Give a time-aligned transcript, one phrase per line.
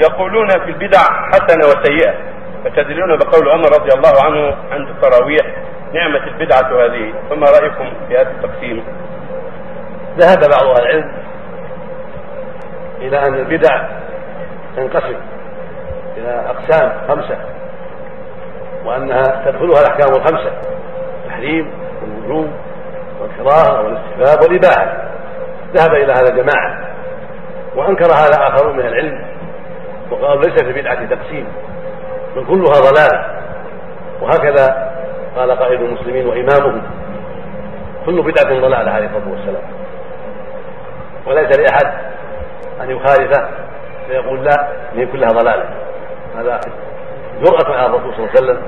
[0.00, 0.98] يقولون في البدع
[1.32, 2.14] حسنة وسيئة
[2.64, 5.46] فتدلون بقول عمر رضي الله عنه عند التراويح
[5.94, 8.84] نعمة البدعة هذه فما رأيكم في هذا التقسيم؟
[10.18, 11.12] ذهب بعض أهل العلم
[13.00, 13.88] إلى أن البدع
[14.76, 15.16] تنقسم
[16.16, 17.38] إلى أقسام خمسة
[18.84, 20.52] وأنها تدخلها الأحكام الخمسة
[21.24, 21.72] التحريم
[22.02, 22.50] والوجوب
[23.20, 25.10] والكراهة والاستحباب والإباحة
[25.74, 26.90] ذهب إلى هذا جماعة
[27.76, 29.24] وأنكر هذا آخرون من العلم
[30.10, 31.46] وقالوا ليس في البدعه تقسيم
[32.36, 33.40] بل كلها ضلال
[34.20, 34.92] وهكذا
[35.36, 36.82] قال قائد المسلمين وإمامهم
[38.06, 39.62] كل بدعة ضلالة عليه الصلاة والسلام.
[41.26, 41.92] وليس لأحد
[42.82, 43.48] أن يخالفه
[44.08, 45.64] فيقول لا هي كلها ضلالة.
[46.38, 46.60] هذا
[47.44, 48.62] جرأة على الرسول صلى الله عليه وسلم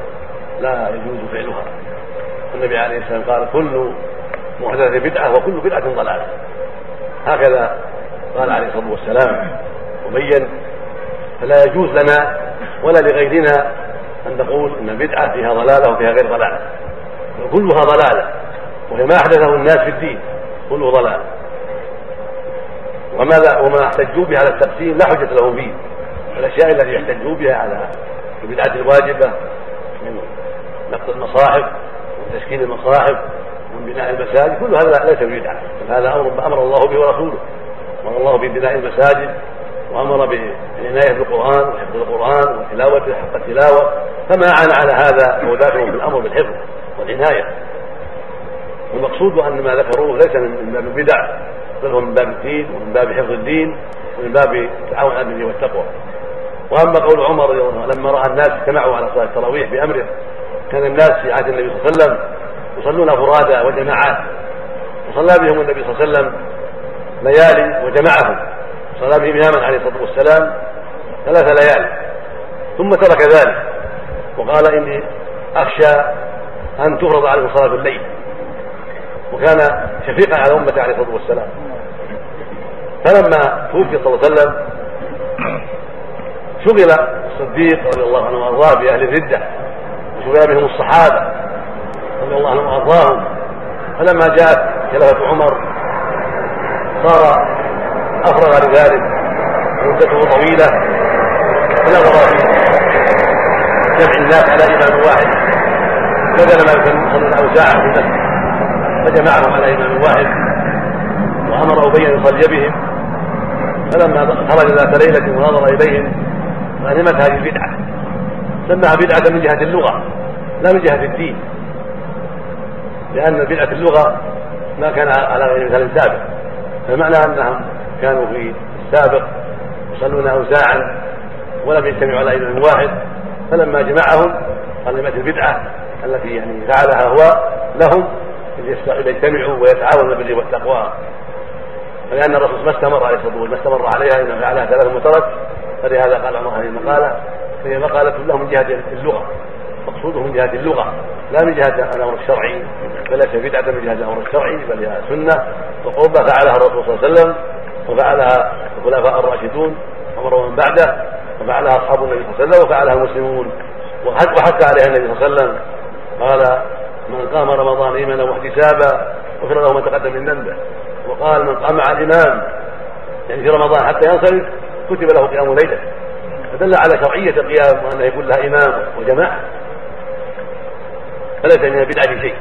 [0.61, 1.65] لا يجوز فعلها.
[2.55, 3.93] النبي عليه السلام قال كل
[4.61, 6.27] محدثة بدعة وكل بدعة ضلالة.
[7.27, 7.79] هكذا
[8.39, 9.59] قال عليه الصلاة والسلام
[10.07, 10.49] وبين
[11.43, 12.37] فلا يجوز لنا
[12.83, 13.73] ولا لغيرنا
[14.27, 16.59] أن نقول أن البدعة فيها ضلالة وفيها غير ضلالة.
[17.53, 18.31] كلها ضلالة
[18.91, 20.21] وهي ما أحدثه الناس في الدين
[20.71, 21.21] كله ضلال.
[23.15, 25.73] وماذا وما احتجوا به على التقسيم لا حجة لهم فيه.
[26.39, 27.89] الأشياء التي يحتجوا بها على
[28.43, 29.33] البدعة الواجبة
[30.03, 30.21] من
[30.93, 31.65] نقد المصاحف
[32.27, 33.19] وتشكيل المصاحف
[33.75, 37.39] ومن بناء المساجد كل هذا ليس بدعة هذا أمر أمر الله به ورسوله.
[38.07, 39.35] أمر الله ببناء المساجد
[39.93, 43.93] وأمر بالعناية بالقرآن وحفظ القرآن وتلاوته حق التلاوة.
[44.29, 46.55] فما أعان على هذا فهو داخل في الأمر بالحفظ
[46.99, 47.45] والعناية.
[48.95, 51.29] والمقصود أن ما ذكروه ليس من باب البدع
[51.83, 53.77] بل هو من باب الدين ومن باب حفظ الدين
[54.19, 55.85] ومن باب التعاون على والتقوى.
[56.71, 60.05] وأما قول عمر رضي الله عنه لما رأى الناس اجتمعوا على صلاة التراويح بأمره
[60.71, 62.19] كان الناس في عهد النبي صلى الله عليه وسلم
[62.79, 64.19] يصلون فرادى وجماعات.
[65.11, 66.33] وصلى بهم النبي صلى الله عليه وسلم
[67.23, 68.52] ليالي وجمعهم.
[69.03, 70.53] صلى بهم اماما عليه الصلاة والسلام
[71.27, 71.89] ثلاث ليالي
[72.79, 73.63] ثم ترك ذلك.
[74.39, 75.03] وقال إني
[75.57, 76.01] أخشى
[76.87, 78.01] أن تفرض عليكم صلاة الليل.
[79.33, 79.59] وكان
[80.07, 81.47] شفيقا على أمته عليه الصلاة والسلام.
[83.05, 84.55] فلما توفي صلى الله عليه وسلم
[86.65, 86.91] شغل
[87.33, 89.41] الصديق رضي الله عنه وأرضاه بأهل الردة.
[90.19, 91.33] وشغل بهم الصحابة
[92.23, 93.25] رضي الله عنهم وأرضاهم.
[93.99, 94.61] فلما جاءت
[94.93, 95.73] خلافة عمر
[97.07, 97.62] صار
[98.25, 99.03] أفرغ لذلك.
[99.83, 100.69] مدته طويلة.
[101.85, 102.37] فنظر في
[103.99, 105.29] جمع الناس على إمام واحد.
[106.39, 106.73] بدل ما
[107.19, 108.23] له ساعه في المسجد.
[109.05, 110.27] فجمعهم على إمام واحد.
[111.51, 112.73] وأمر أبي أن يصلي بهم.
[113.93, 116.13] فلما خرج ذات ليلة ونظر إليهم
[116.85, 117.71] غنمت هذه البدعة.
[118.69, 120.03] سماها بدعة من جهة اللغة
[120.63, 121.37] لا من جهة الدين.
[123.15, 124.21] لأن بدعة اللغة
[124.81, 126.19] ما كان على غير مثال سابق
[126.89, 127.61] فمعنى انهم
[128.03, 129.23] كانوا في السابق
[129.93, 131.03] يصلون اوساعا
[131.67, 132.91] ولم يجتمعوا على امام واحد
[133.51, 134.43] فلما جمعهم
[134.87, 135.63] غنمت البدعة
[136.05, 138.09] التي يعني فعلها هو لهم
[139.07, 140.93] يجتمعوا ويتعاونوا بالبر والتقوى
[142.11, 145.25] فلان الرسول ما استمر عليه والسلام ما استمر عليها إنما فعلها ثلاث وترك
[145.83, 147.17] فلهذا قال عمر هذه المقالة
[147.65, 149.27] فهي مقالة له من جهة اللغة.
[149.87, 150.93] مقصوده من جهة اللغة
[151.33, 152.63] لا من جهة الأمر الشرعي.
[153.11, 155.47] فليس بدعة من جهة الأمر الشرعي بل هي سنة.
[155.85, 157.35] وقربة فعلها الرسول صلى الله عليه وسلم
[157.89, 159.77] وفعلها الخلفاء الراشدون
[160.19, 161.05] عمر ومن بعده
[161.41, 163.53] وفعلها أصحاب النبي صلى الله عليه وسلم وفعلها المسلمون.
[164.07, 165.59] وحث عليها النبي صلى الله عليه وسلم
[166.21, 166.63] قال
[167.09, 170.57] من قام رمضان إيمانا واحتسابا غفر له ما تقدم من ذنبه.
[171.09, 172.43] وقال من قام مع الإمام
[173.29, 174.49] يعني في رمضان حتى ينصرف
[174.91, 175.79] كتب له قيام ليلة.
[176.53, 179.41] فدل على شرعية القيام وأنه يكون لها إمام وجماعة.
[181.43, 182.35] فليس من البدعة شيء.